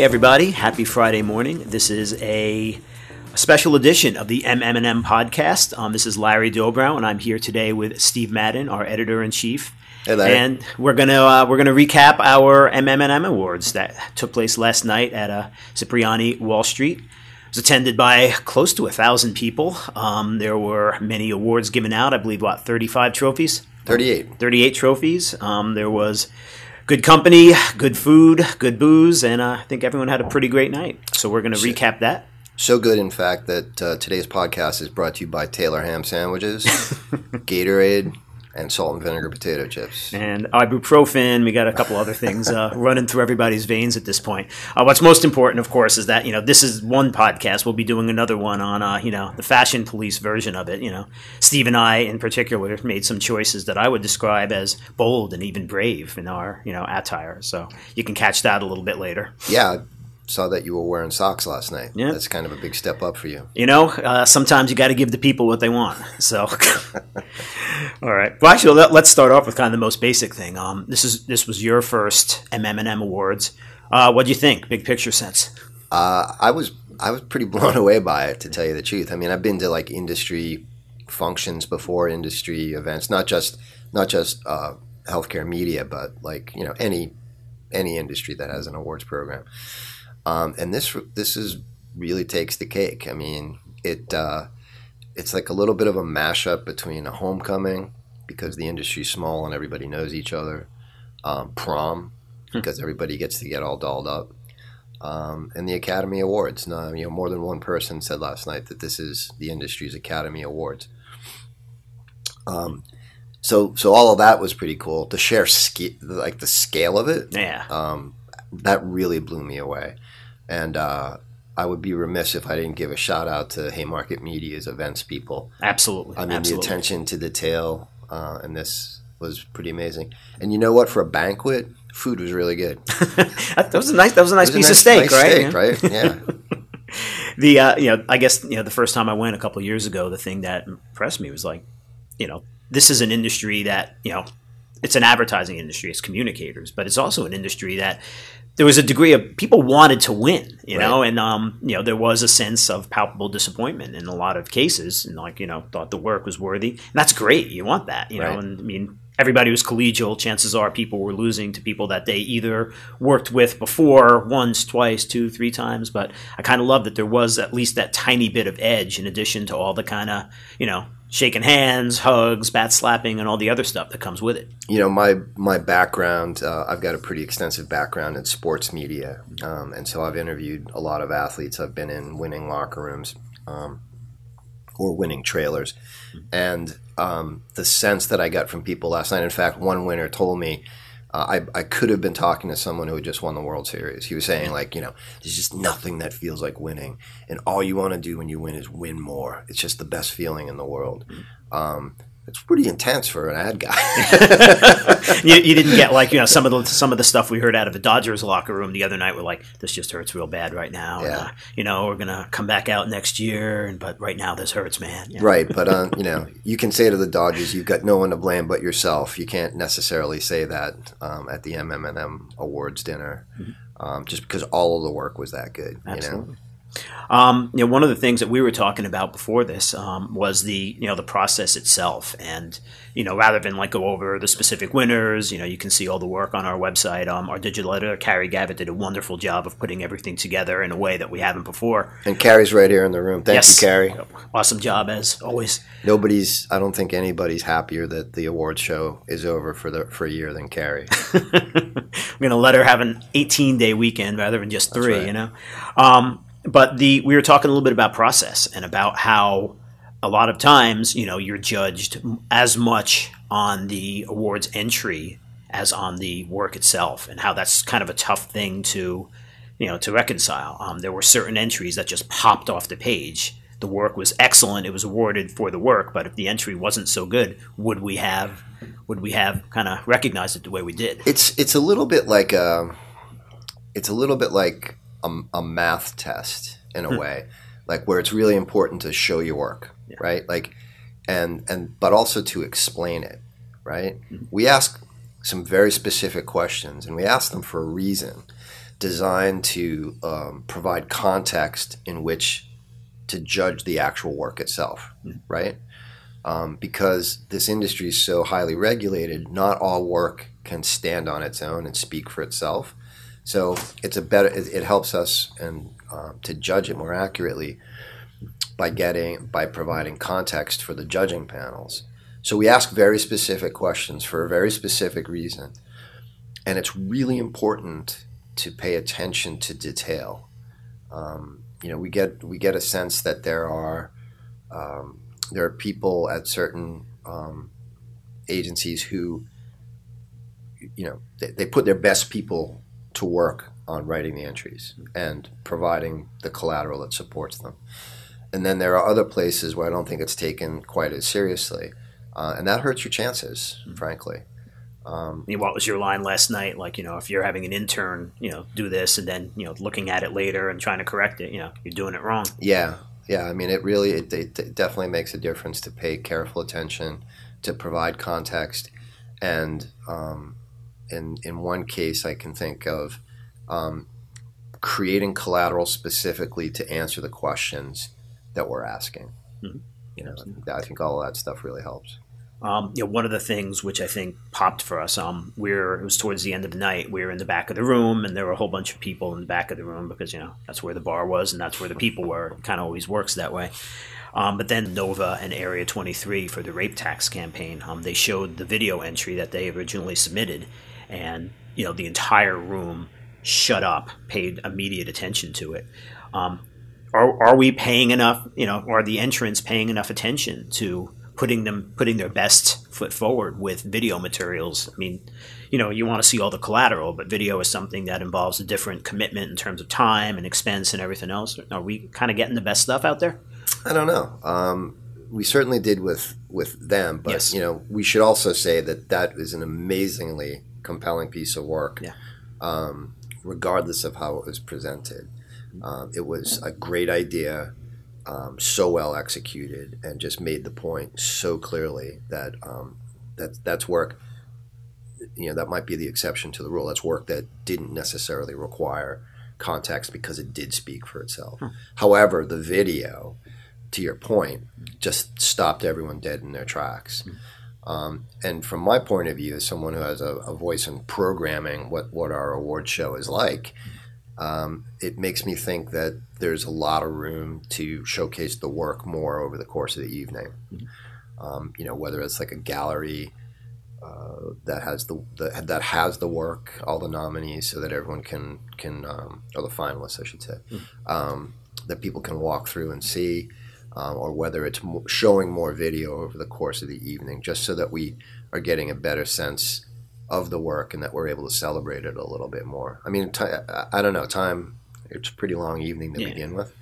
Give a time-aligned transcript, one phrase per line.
[0.00, 1.58] Hey everybody, happy Friday morning.
[1.64, 2.80] This is a,
[3.34, 5.76] a special edition of the MM&M podcast.
[5.76, 9.30] Um, this is Larry Dobrow, and I'm here today with Steve Madden, our editor in
[9.30, 9.74] chief.
[10.06, 10.34] Hey, Larry.
[10.38, 15.12] And we're gonna uh, we're gonna recap our MM&M awards that took place last night
[15.12, 17.00] at uh, Cipriani Wall Street.
[17.00, 17.04] It
[17.50, 19.76] was attended by close to a thousand people.
[19.94, 22.14] Um, there were many awards given out.
[22.14, 23.66] I believe what 35 trophies.
[23.84, 24.38] 38.
[24.38, 25.42] 38 trophies.
[25.42, 26.28] Um, there was
[26.90, 30.72] good company, good food, good booze, and uh, I think everyone had a pretty great
[30.72, 30.98] night.
[31.14, 32.26] So we're going to recap that.
[32.56, 36.02] So good, in fact, that uh, today's podcast is brought to you by Taylor Ham
[36.02, 36.64] Sandwiches,
[37.46, 38.16] Gatorade,
[38.54, 40.12] and salt and vinegar potato chips.
[40.12, 41.44] And ibuprofen.
[41.44, 44.50] We got a couple other things uh, running through everybody's veins at this point.
[44.76, 47.64] Uh, what's most important, of course, is that you know this is one podcast.
[47.64, 50.82] We'll be doing another one on uh, you know the fashion police version of it.
[50.82, 51.06] You know,
[51.38, 55.42] Steve and I, in particular, made some choices that I would describe as bold and
[55.42, 57.40] even brave in our you know attire.
[57.42, 59.32] So you can catch that a little bit later.
[59.48, 59.82] Yeah,
[60.30, 61.90] saw that you were wearing socks last night.
[61.94, 62.12] Yeah.
[62.12, 63.48] That's kind of a big step up for you.
[63.54, 65.98] You know, uh, sometimes you got to give the people what they want.
[66.18, 66.46] So,
[68.02, 68.40] all right.
[68.40, 70.56] Well, actually, let, us start off with kind of the most basic thing.
[70.56, 73.52] Um, this is this was your first MM&M awards.
[73.90, 74.68] Uh, what do you think?
[74.68, 75.50] Big picture sense.
[75.90, 79.12] Uh, I was I was pretty blown away by it, to tell you the truth.
[79.12, 80.66] I mean, I've been to like industry
[81.08, 83.58] functions before, industry events, not just
[83.92, 87.12] not just uh, healthcare media, but like you know any
[87.72, 89.44] any industry that has an awards program.
[90.26, 91.58] Um, and this this is
[91.96, 93.08] really takes the cake.
[93.08, 94.46] I mean, it uh,
[95.16, 97.94] it's like a little bit of a mashup between a homecoming
[98.26, 100.68] because the industry's small and everybody knows each other,
[101.24, 102.12] um, prom
[102.52, 104.32] because everybody gets to get all dolled up,
[105.00, 106.66] um, and the Academy Awards.
[106.66, 109.94] Now, you know, more than one person said last night that this is the industry's
[109.94, 110.88] Academy Awards.
[112.46, 112.84] Um,
[113.40, 115.46] so so all of that was pretty cool to share
[116.02, 117.28] like the scale of it.
[117.32, 117.64] Yeah.
[117.70, 118.14] Um,
[118.52, 119.96] that really blew me away.
[120.50, 121.16] And uh,
[121.56, 125.02] I would be remiss if I didn't give a shout out to Haymarket Media's events
[125.02, 125.50] people.
[125.62, 126.16] Absolutely.
[126.18, 126.66] I mean, Absolutely.
[126.66, 130.12] the attention to detail uh, in this was pretty amazing.
[130.40, 130.88] And you know what?
[130.88, 132.84] For a banquet, food was really good.
[132.86, 134.12] that was a nice.
[134.12, 135.76] That was a nice was a piece nice- of steak, nice right?
[135.78, 136.08] steak, Yeah.
[136.08, 136.26] right?
[136.28, 136.34] Yeah.
[137.38, 139.60] The uh, you know, I guess you know, the first time I went a couple
[139.60, 141.64] of years ago, the thing that impressed me was like,
[142.18, 144.24] you know, this is an industry that you know,
[144.82, 148.00] it's an advertising industry, it's communicators, but it's also an industry that
[148.56, 151.82] there was a degree of people wanted to win, you know, and um, you know,
[151.82, 155.46] there was a sense of palpable disappointment in a lot of cases, and like you
[155.46, 157.48] know, thought the work was worthy, and that's great.
[157.48, 158.98] You want that, you know, and I mean.
[159.18, 160.18] Everybody was collegial.
[160.18, 165.04] Chances are people were losing to people that they either worked with before once, twice,
[165.04, 165.90] two, three times.
[165.90, 168.98] But I kind of love that there was at least that tiny bit of edge
[168.98, 170.24] in addition to all the kind of,
[170.58, 174.36] you know, shaking hands, hugs, bat slapping, and all the other stuff that comes with
[174.36, 174.48] it.
[174.68, 179.20] you know my my background uh, i've got a pretty extensive background in sports media
[179.42, 181.58] um, and so i've interviewed a lot of athletes.
[181.60, 183.14] I've been in winning locker rooms
[183.46, 183.80] um,
[184.78, 185.74] or winning trailers.
[186.32, 190.08] And um, the sense that i got from people last night in fact one winner
[190.08, 190.64] told me
[191.12, 193.66] uh, I, I could have been talking to someone who had just won the World
[193.66, 194.06] Series.
[194.06, 196.98] He was saying, like, you know, there's just nothing that feels like winning.
[197.28, 199.44] And all you want to do when you win is win more.
[199.48, 201.04] It's just the best feeling in the world.
[201.50, 203.74] Um, it's pretty intense for an ad guy.
[205.24, 207.40] you, you didn't get like you know some of the some of the stuff we
[207.40, 209.16] heard out of the Dodgers locker room the other night.
[209.16, 210.98] Were like, this just hurts real bad right now.
[211.00, 211.18] and, Yeah.
[211.18, 214.52] uh, you know, we're gonna come back out next year, and but right now this
[214.52, 215.06] hurts, man.
[215.10, 215.20] Yeah.
[215.22, 218.10] Right, but um, you know, you can say to the Dodgers, you've got no one
[218.10, 219.18] to blame but yourself.
[219.18, 223.26] You can't necessarily say that um, at the MMM Awards dinner,
[223.78, 225.80] um, just because all of the work was that good.
[225.84, 226.36] You know, Absolutely.
[227.08, 230.14] Um, you know, one of the things that we were talking about before this um,
[230.14, 232.58] was the you know the process itself, and
[232.94, 235.88] you know rather than like go over the specific winners, you know you can see
[235.88, 237.08] all the work on our website.
[237.08, 240.70] Um, our digital editor Carrie Gavitt did a wonderful job of putting everything together in
[240.70, 241.92] a way that we haven't before.
[242.04, 243.24] and Carrie's right here in the room.
[243.24, 243.94] Thank yes, you, Carrie.
[244.32, 245.64] Awesome job as always.
[245.82, 246.46] Nobody's.
[246.50, 250.10] I don't think anybody's happier that the awards show is over for the for a
[250.10, 250.86] year than Carrie.
[251.12, 255.06] I'm going to let her have an 18 day weekend rather than just three, right.
[255.06, 255.32] you know.
[256.50, 259.56] Um, but the we were talking a little bit about process and about how
[260.02, 262.00] a lot of times, you know, you're judged
[262.30, 265.18] as much on the awards entry
[265.50, 269.08] as on the work itself, and how that's kind of a tough thing to,
[269.58, 270.56] you know, to reconcile.
[270.60, 273.36] Um, there were certain entries that just popped off the page.
[273.60, 275.92] The work was excellent; it was awarded for the work.
[275.92, 278.42] But if the entry wasn't so good, would we have,
[278.86, 281.02] would we have kind of recognized it the way we did?
[281.04, 282.74] It's it's a little bit like a,
[283.74, 287.26] it's a little bit like a, a math test in a way,
[287.66, 289.70] like where it's really important to show your work,
[290.00, 290.28] right?
[290.28, 290.54] Like,
[291.08, 293.20] and and but also to explain it,
[293.64, 293.96] right?
[294.30, 294.80] We ask
[295.22, 298.22] some very specific questions, and we ask them for a reason.
[298.80, 302.48] designed to um, provide context in which
[303.06, 304.92] to judge the actual work itself,
[305.28, 305.56] right?
[306.24, 311.42] Um, because this industry is so highly regulated, not all work can stand on its
[311.42, 312.74] own and speak for itself.
[313.30, 314.26] So it's a better.
[314.26, 317.58] It, it helps us and um, to judge it more accurately
[318.56, 321.84] by getting by providing context for the judging panels.
[322.22, 325.52] So we ask very specific questions for a very specific reason,
[326.44, 328.04] and it's really important
[328.34, 330.28] to pay attention to detail.
[330.90, 333.92] Um, you know, we get we get a sense that there are
[334.50, 334.98] um,
[335.30, 337.52] there are people at certain um,
[338.28, 339.24] agencies who,
[340.74, 342.60] you know, they, they put their best people
[343.00, 347.54] to work on writing the entries and providing the collateral that supports them.
[348.30, 351.72] And then there are other places where I don't think it's taken quite as seriously,
[352.14, 354.18] uh, and that hurts your chances, frankly.
[354.84, 356.58] Um, I mean, what was your line last night?
[356.58, 359.46] Like, you know, if you're having an intern, you know, do this, and then you
[359.46, 362.02] know, looking at it later and trying to correct it, you know, you're doing it
[362.02, 362.26] wrong.
[362.38, 362.76] Yeah,
[363.08, 363.24] yeah.
[363.24, 367.02] I mean, it really, it, it definitely makes a difference to pay careful attention,
[367.42, 368.70] to provide context,
[369.22, 370.36] and um,
[370.90, 373.00] in in one case, I can think of
[373.48, 373.86] um,
[374.60, 377.90] creating collateral specifically to answer the questions
[378.34, 379.12] that we're asking.
[379.42, 379.58] Mm-hmm.
[379.96, 380.14] You know,
[380.54, 381.98] I think all that stuff really helps.
[382.42, 385.74] Um, you know, one of the things which I think popped for us, um, we're
[385.74, 386.90] it was towards the end of the night.
[386.90, 388.80] We were in the back of the room, and there were a whole bunch of
[388.80, 391.32] people in the back of the room because you know that's where the bar was
[391.32, 392.28] and that's where the people were.
[392.28, 393.50] It kind of always works that way.
[394.14, 398.38] Um, but then Nova and Area 23 for the rape tax campaign, um, they showed
[398.38, 400.46] the video entry that they originally submitted,
[400.90, 402.88] and you know the entire room
[403.22, 405.66] shut up, paid immediate attention to it.
[406.12, 406.40] Um,
[406.92, 408.28] are, are we paying enough?
[408.34, 412.94] You know, are the entrants paying enough attention to putting them putting their best foot
[412.94, 414.70] forward with video materials.
[414.72, 415.02] I mean,
[415.50, 418.40] you know, you want to see all the collateral, but video is something that involves
[418.40, 421.38] a different commitment in terms of time and expense and everything else.
[421.50, 423.20] Are we kind of getting the best stuff out there?
[423.66, 424.18] I don't know.
[424.22, 424.78] Um,
[425.10, 427.34] we certainly did with with them, but yes.
[427.34, 431.80] you know, we should also say that that is an amazingly compelling piece of work,
[431.82, 431.92] yeah.
[432.40, 435.08] um, regardless of how it was presented.
[435.62, 437.54] Um, it was a great idea
[438.06, 442.76] um, so well executed and just made the point so clearly that um,
[443.16, 444.00] that that's work.
[445.16, 446.66] You know that might be the exception to the rule.
[446.66, 449.02] That's work that didn't necessarily require
[449.38, 451.40] context because it did speak for itself.
[451.40, 451.48] Hmm.
[451.76, 453.16] However, the video,
[453.72, 454.42] to your point,
[454.78, 457.02] just stopped everyone dead in their tracks.
[457.02, 457.10] Hmm.
[457.64, 460.80] Um, and from my point of view, as someone who has a, a, voice in
[460.84, 463.52] programming what, what our award show is like,
[464.16, 468.86] um, it makes me think that there's a lot of room to showcase the work
[468.86, 470.28] more over the course of the evening.
[470.52, 471.24] Mm-hmm.
[471.24, 473.12] Um, you know, whether it's like a gallery
[473.82, 478.02] uh, that has the, the, that has the work, all the nominees, so that everyone
[478.02, 481.24] can can um, or the finalists, I should say, mm-hmm.
[481.66, 483.30] that people can walk through and see,
[483.76, 487.54] um, or whether it's showing more video over the course of the evening, just so
[487.54, 487.96] that we
[488.32, 489.64] are getting a better sense
[490.08, 492.80] of the work and that we're able to celebrate it a little bit more.
[492.84, 493.24] I mean, t-
[493.72, 494.58] I don't know, time,
[494.90, 496.08] it's a pretty long evening to yeah.
[496.08, 496.54] begin with.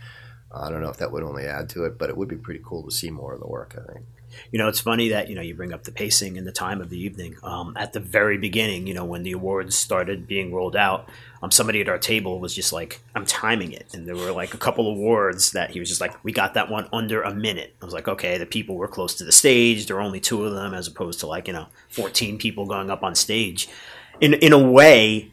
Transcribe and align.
I 0.52 0.70
don't 0.70 0.82
know 0.82 0.90
if 0.90 0.99
that 0.99 1.12
would 1.12 1.22
only 1.22 1.44
add 1.44 1.69
to 1.70 1.84
it, 1.84 1.99
but 1.99 2.10
it 2.10 2.16
would 2.16 2.28
be 2.28 2.37
pretty 2.37 2.60
cool 2.64 2.82
to 2.84 2.90
see 2.90 3.10
more 3.10 3.34
of 3.34 3.40
the 3.40 3.46
work, 3.46 3.76
I 3.76 3.93
think. 3.93 4.06
You 4.50 4.58
know, 4.58 4.69
it's 4.69 4.80
funny 4.80 5.08
that, 5.10 5.29
you 5.29 5.34
know, 5.34 5.43
you 5.43 5.55
bring 5.55 5.72
up 5.72 5.84
the 5.84 5.93
pacing 5.93 6.38
and 6.38 6.46
the 6.46 6.53
time 6.53 6.81
of 6.81 6.91
the 6.91 6.98
evening. 6.98 7.36
Um, 7.43 7.74
at 7.76 7.93
the 7.93 8.00
very 8.00 8.38
beginning, 8.38 8.86
you 8.86 8.94
know, 8.94 9.05
when 9.05 9.22
the 9.22 9.32
awards 9.32 9.76
started 9.76 10.26
being 10.26 10.53
rolled 10.53 10.76
out, 10.76 11.08
um, 11.43 11.50
somebody 11.50 11.81
at 11.81 11.88
our 11.88 11.98
table 11.98 12.41
was 12.41 12.55
just 12.55 12.72
like, 12.72 13.00
I'm 13.14 13.24
timing 13.24 13.72
it. 13.72 13.86
And 13.93 14.06
there 14.06 14.17
were 14.17 14.32
like 14.32 14.55
a 14.55 14.58
couple 14.58 14.88
awards 14.88 15.53
that 15.53 15.70
he 15.70 15.81
was 15.81 15.88
just 15.88 16.00
like, 16.00 16.22
we 16.24 16.32
got 16.32 16.55
that 16.55 16.70
one 16.70 16.88
under 16.93 17.22
a 17.22 17.34
minute. 17.34 17.74
I 17.81 17.84
was 17.84 17.94
like, 17.94 18.08
okay, 18.08 18.38
the 18.38 18.46
people 18.46 18.76
were 18.76 18.88
close 18.88 19.14
to 19.17 19.24
the 19.24 19.32
stage. 19.32 19.86
There 19.86 19.96
were 19.96 20.03
only 20.03 20.20
two 20.20 20.44
of 20.44 20.55
them 20.55 20.74
as 20.74 20.88
opposed 20.88 21.20
to 21.20 21.26
like, 21.26 21.46
you 21.46 21.53
know, 21.53 21.67
14 21.91 22.38
people 22.38 22.67
going 22.67 22.91
up 22.91 23.03
on 23.03 23.14
stage. 23.14 23.69
In, 24.20 24.34
in 24.34 24.53
a 24.53 24.58
way, 24.58 25.31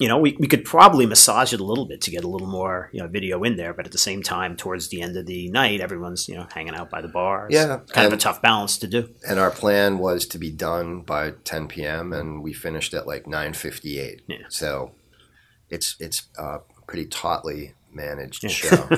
you 0.00 0.08
know, 0.08 0.16
we, 0.16 0.34
we 0.40 0.48
could 0.48 0.64
probably 0.64 1.04
massage 1.04 1.52
it 1.52 1.60
a 1.60 1.64
little 1.64 1.84
bit 1.84 2.00
to 2.00 2.10
get 2.10 2.24
a 2.24 2.26
little 2.26 2.46
more, 2.46 2.88
you 2.90 3.02
know, 3.02 3.06
video 3.06 3.44
in 3.44 3.56
there. 3.56 3.74
But 3.74 3.84
at 3.84 3.92
the 3.92 3.98
same 3.98 4.22
time, 4.22 4.56
towards 4.56 4.88
the 4.88 5.02
end 5.02 5.14
of 5.14 5.26
the 5.26 5.50
night, 5.50 5.82
everyone's, 5.82 6.26
you 6.26 6.34
know, 6.34 6.46
hanging 6.54 6.74
out 6.74 6.88
by 6.88 7.02
the 7.02 7.08
bar. 7.08 7.48
It's 7.48 7.54
yeah. 7.54 7.66
Kind 7.66 8.06
and, 8.06 8.06
of 8.06 8.12
a 8.14 8.16
tough 8.16 8.40
balance 8.40 8.78
to 8.78 8.88
do. 8.88 9.10
And 9.28 9.38
our 9.38 9.50
plan 9.50 9.98
was 9.98 10.24
to 10.28 10.38
be 10.38 10.50
done 10.50 11.02
by 11.02 11.32
10 11.44 11.68
p.m. 11.68 12.14
and 12.14 12.42
we 12.42 12.54
finished 12.54 12.94
at 12.94 13.06
like 13.06 13.26
9.58. 13.26 14.20
Yeah. 14.26 14.36
So 14.48 14.92
it's, 15.68 15.96
it's 16.00 16.28
uh, 16.38 16.60
pretty 16.86 17.04
tautly 17.04 17.74
managed 17.92 18.42
yeah. 18.42 18.48
show. 18.48 18.88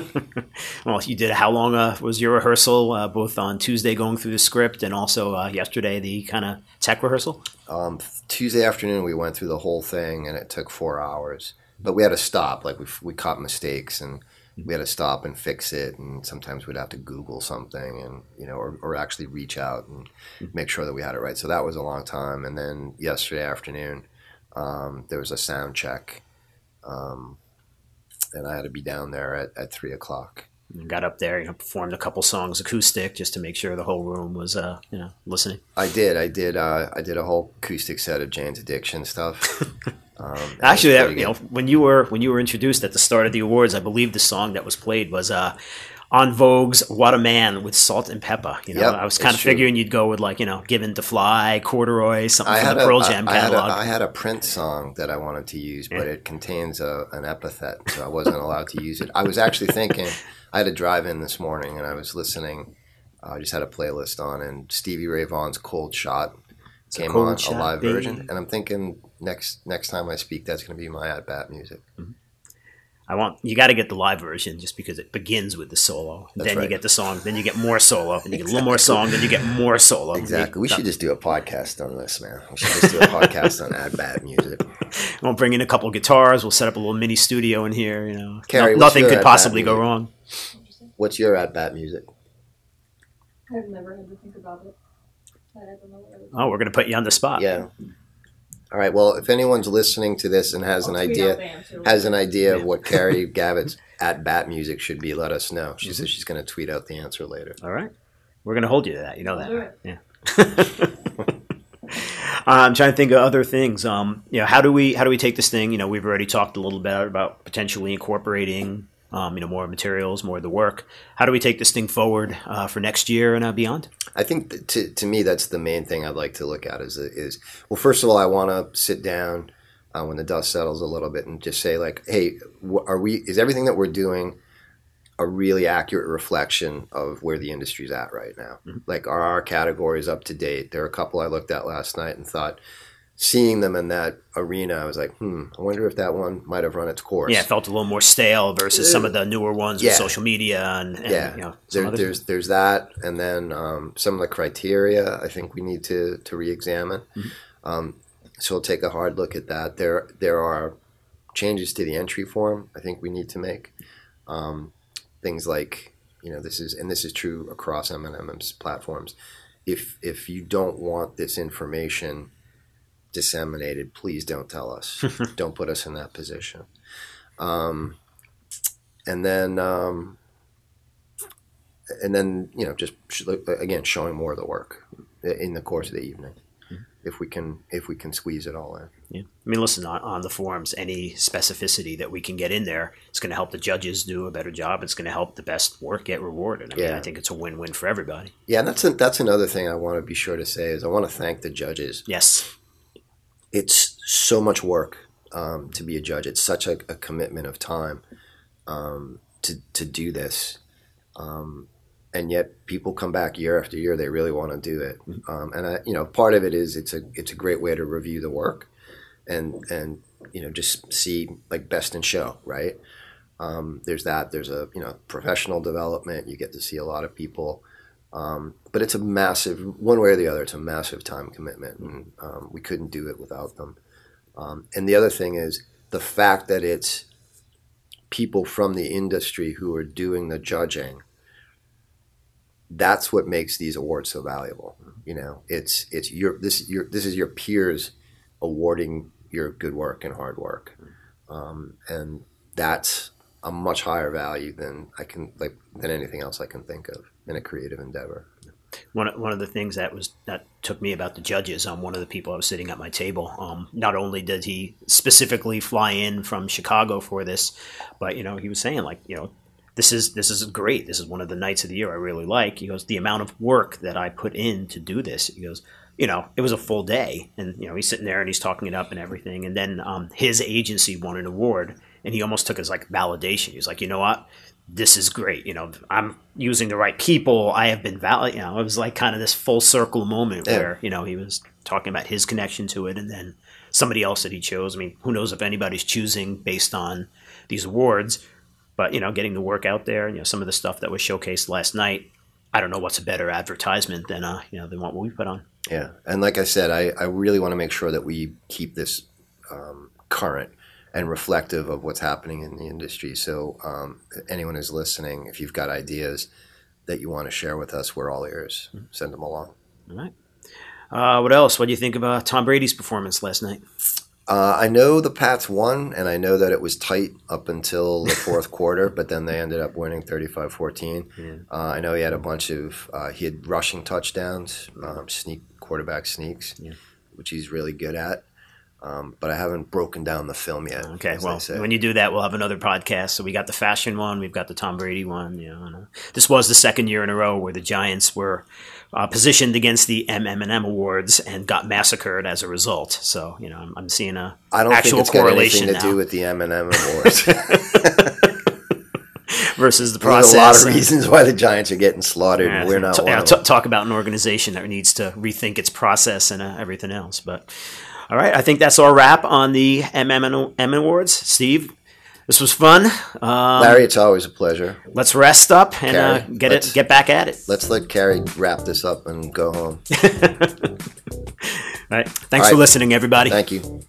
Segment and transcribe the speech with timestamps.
[0.85, 1.31] well, you did.
[1.31, 2.93] How long uh, was your rehearsal?
[2.93, 6.57] Uh, both on Tuesday, going through the script, and also uh, yesterday, the kind of
[6.79, 7.43] tech rehearsal.
[7.67, 11.53] Um, Tuesday afternoon, we went through the whole thing, and it took four hours.
[11.79, 12.63] But we had to stop.
[12.63, 14.23] Like we we caught mistakes, and
[14.57, 15.97] we had to stop and fix it.
[15.97, 19.87] And sometimes we'd have to Google something, and you know, or, or actually reach out
[19.87, 20.09] and
[20.53, 21.37] make sure that we had it right.
[21.37, 22.45] So that was a long time.
[22.45, 24.05] And then yesterday afternoon,
[24.55, 26.21] um, there was a sound check.
[26.83, 27.37] Um,
[28.33, 30.45] and I had to be down there at, at three o'clock.
[30.87, 33.83] Got up there, you know, performed a couple songs acoustic just to make sure the
[33.83, 35.59] whole room was, uh, you know, listening.
[35.77, 36.17] I did.
[36.17, 36.57] I did.
[36.57, 39.61] Uh, I did a whole acoustic set of Jane's Addiction stuff.
[40.17, 43.27] um, Actually, that, you know, when you were when you were introduced at the start
[43.27, 45.55] of the awards, I believe the song that was played was uh,
[46.11, 48.67] En Vogue's "What a Man" with Salt-N-Pepa.
[48.67, 49.51] You know, Yep, I was kind of true.
[49.51, 52.83] figuring you'd go with like you know, "Given to Fly," "Corduroy," something I from the
[52.83, 53.77] a, Pearl I- Jam I had a, catalog.
[53.77, 57.25] I had a Prince song that I wanted to use, but it contains a, an
[57.25, 59.11] epithet, so I wasn't allowed to use it.
[59.13, 60.07] I was actually thinking,
[60.53, 62.75] I had a drive in this morning and I was listening.
[63.21, 66.35] Uh, I just had a playlist on, and Stevie Ray Vaughan's "Cold Shot"
[66.93, 67.93] came Cold on, Shot, a live baby.
[67.93, 71.25] version, and I'm thinking next next time I speak, that's going to be my at
[71.25, 71.81] bat music.
[71.97, 72.11] Mm-hmm.
[73.13, 75.75] I want you got to get the live version just because it begins with the
[75.75, 76.29] solo.
[76.35, 78.51] That's then you get the song, then you get more solo, then you get a
[78.51, 80.13] little more song, then you get more solo.
[80.23, 80.59] Exactly.
[80.61, 82.41] We You- should just do a podcast on this, man.
[82.49, 84.59] We should just do a podcast on ad bat music.
[85.21, 86.43] We'll bring in a couple guitars.
[86.43, 88.07] We'll set up a little mini studio in here.
[88.07, 90.09] You know, Carrie, No- nothing could possibly go wrong.
[90.97, 92.03] What's your ad bat music?
[93.55, 94.75] I've never had to think about it.
[95.55, 96.43] I don't know what.
[96.43, 97.41] Oh, we're gonna put you on the spot.
[97.41, 97.67] Yeah.
[98.73, 98.91] All right.
[98.93, 101.81] Well, if anyone's listening to this and has an I'll tweet idea, out the answer.
[101.85, 105.75] has an idea of what Carrie Gavitt's at bat music should be, let us know.
[105.77, 107.55] She says she's going to tweet out the answer later.
[107.63, 107.91] All right,
[108.43, 109.17] we're gonna hold you to that.
[109.19, 109.51] You know that.
[109.51, 109.79] it.
[109.83, 109.97] Yeah.
[112.45, 113.85] I'm trying to think of other things.
[113.85, 115.71] Um, you know, how do we how do we take this thing?
[115.71, 119.67] You know, we've already talked a little bit about potentially incorporating, um, you know, more
[119.67, 120.87] materials, more of the work.
[121.15, 123.87] How do we take this thing forward uh, for next year and uh, beyond?
[124.15, 126.97] I think to, to me, that's the main thing I'd like to look at is,
[126.97, 127.39] is
[127.69, 129.51] well, first of all, I want to sit down
[129.93, 132.37] uh, when the dust settles a little bit and just say like, hey,
[132.87, 134.39] are we, is everything that we're doing
[135.19, 138.59] a really accurate reflection of where the industry's at right now?
[138.87, 140.71] Like, are our categories up to date?
[140.71, 142.59] There are a couple I looked at last night and thought,
[143.15, 146.63] seeing them in that arena, I was like, hmm, I wonder if that one might
[146.63, 147.31] have run its course.
[147.31, 150.23] Yeah, it felt a little more stale versus some of the newer ones with social
[150.23, 154.19] media and, and yeah, you know, there, there's there's that, and then um, some of
[154.19, 157.01] the criteria I think we need to to reexamine.
[157.15, 157.29] Mm-hmm.
[157.63, 157.95] Um,
[158.39, 159.77] so we'll take a hard look at that.
[159.77, 160.73] There there are
[161.33, 163.73] changes to the entry form I think we need to make.
[164.27, 164.73] Um,
[165.21, 169.15] things like you know this is and this is true across M&M's platforms.
[169.65, 172.31] If if you don't want this information
[173.13, 175.03] disseminated, please don't tell us.
[175.35, 176.63] don't put us in that position.
[177.39, 177.95] Um,
[179.07, 180.17] and then um,
[182.01, 183.23] and then you know just sh-
[183.59, 184.85] again showing more of the work
[185.23, 186.33] in the course of the evening
[187.05, 189.21] if we can if we can squeeze it all in Yeah.
[189.23, 192.93] I mean, listen, on, on the forums, any specificity that we can get in there,
[193.09, 194.83] it's going to help the judges do a better job.
[194.83, 196.71] It's going to help the best work get rewarded.
[196.71, 196.95] I mean, Yeah.
[196.97, 198.31] I think it's a win-win for everybody.
[198.47, 200.83] yeah and that's a, that's another thing i want to be sure to say is
[200.85, 202.55] i want to thank the judges Yes.
[203.53, 204.97] It's so much work
[205.31, 206.25] um, to be a judge.
[206.27, 208.01] It's such a, a commitment of time
[208.67, 210.57] um, to, to do this.
[211.15, 211.67] Um,
[212.13, 214.97] and yet people come back year after year they really want to do it.
[215.27, 217.73] Um, and I, you know part of it is it's a it's a great way
[217.73, 218.69] to review the work
[219.27, 222.77] and and you know just see like best in show right?
[223.39, 226.27] Um, there's that there's a you know professional development.
[226.27, 227.63] You get to see a lot of people
[228.13, 231.79] um, but it's a massive one way or the other it's a massive time commitment.
[231.79, 233.75] And um, we couldn't do it without them.
[234.37, 237.05] Um, and the other thing is the fact that it's
[238.11, 241.01] people from the industry who are doing the judging
[242.75, 244.77] that's what makes these awards so valuable.
[245.05, 247.91] You know it's it's your this your this is your peers
[248.41, 250.77] awarding your good work and hard work.
[251.29, 252.23] Um, and
[252.55, 253.11] that's
[253.43, 257.12] a much higher value than I can like than anything else I can think of
[257.27, 258.25] in a creative endeavor.
[258.93, 261.67] One of, one of the things that was that took me about the judges.
[261.67, 263.33] Um, one of the people I was sitting at my table.
[263.37, 267.51] Um, not only did he specifically fly in from Chicago for this,
[267.99, 269.31] but you know he was saying like you know
[269.75, 270.87] this is this is great.
[270.87, 272.59] This is one of the nights of the year I really like.
[272.59, 275.27] He goes the amount of work that I put in to do this.
[275.27, 275.61] He goes
[275.97, 278.39] you know it was a full day, and you know he's sitting there and he's
[278.39, 279.45] talking it up and everything.
[279.45, 283.49] And then um, his agency won an award, and he almost took as like validation.
[283.49, 284.27] He was like, you know what,
[284.67, 285.45] this is great.
[285.45, 287.51] You know, I'm using the right people.
[287.51, 288.33] I have been valid.
[288.33, 290.57] You know, it was like kind of this full circle moment Yeah.
[290.57, 293.35] where you know he was talking about his connection to it, and then
[293.71, 294.75] somebody else that he chose.
[294.75, 297.07] I mean, who knows if anybody's choosing based on
[297.49, 298.25] these awards,
[298.75, 300.07] but you know, getting the work out there.
[300.09, 302.09] You know, some of the stuff that was showcased last night.
[302.55, 305.27] I don't know what's a better advertisement than uh, you know than what we put
[305.27, 305.41] on.
[305.69, 308.75] Yeah, and like I said, I, I really want to make sure that we keep
[308.75, 309.03] this
[309.51, 310.51] um, current
[310.93, 313.15] and reflective of what's happening in the industry.
[313.15, 316.27] So um, anyone who's listening, if you've got ideas
[316.85, 318.69] that you want to share with us, we're all ears.
[318.91, 319.53] Send them along.
[319.89, 320.13] All right.
[320.91, 321.57] Uh, what else?
[321.57, 323.61] What do you think about Tom Brady's performance last night?
[324.27, 328.05] Uh, I know the Pats won, and I know that it was tight up until
[328.05, 331.45] the fourth quarter, but then they ended up winning 35 14.
[331.51, 335.41] Uh, I know he had a bunch of, uh, he had rushing touchdowns, um, sneak
[335.59, 336.73] quarterback sneaks, Yeah.
[337.15, 338.23] which he's really good at.
[338.83, 340.85] Um, but I haven't broken down the film yet.
[340.85, 343.11] Okay, well, when you do that, we'll have another podcast.
[343.11, 345.39] So we got the fashion one, we've got the Tom Brady one.
[345.39, 345.79] You know, and, uh,
[346.13, 348.45] this was the second year in a row where the Giants were
[348.91, 352.91] uh, positioned against the MM&M awards and got massacred as a result.
[352.91, 355.79] So you know, I'm, I'm seeing a I don't actual think it's got correlation anything
[355.81, 357.23] to now do with the M and M awards.
[359.55, 360.33] versus the process.
[360.33, 362.79] There's a lot of and- reasons why the Giants are getting slaughtered, Yeah, and we're
[362.79, 366.41] not t- yeah, t- talk about an organization that needs to rethink its process and
[366.41, 367.19] uh, everything else.
[367.19, 367.49] But
[368.13, 371.11] all right, I think that's our wrap on the MM Awards.
[371.11, 371.73] Steve,
[372.27, 372.85] this was fun.
[373.19, 374.77] Um, Larry, it's always a pleasure.
[374.85, 377.43] let's rest up and uh, get it, get back at it.
[377.47, 379.79] Let's let Carrie wrap this up and go home.
[380.03, 383.31] All right, thanks All for listening, everybody.
[383.31, 383.81] Thank you.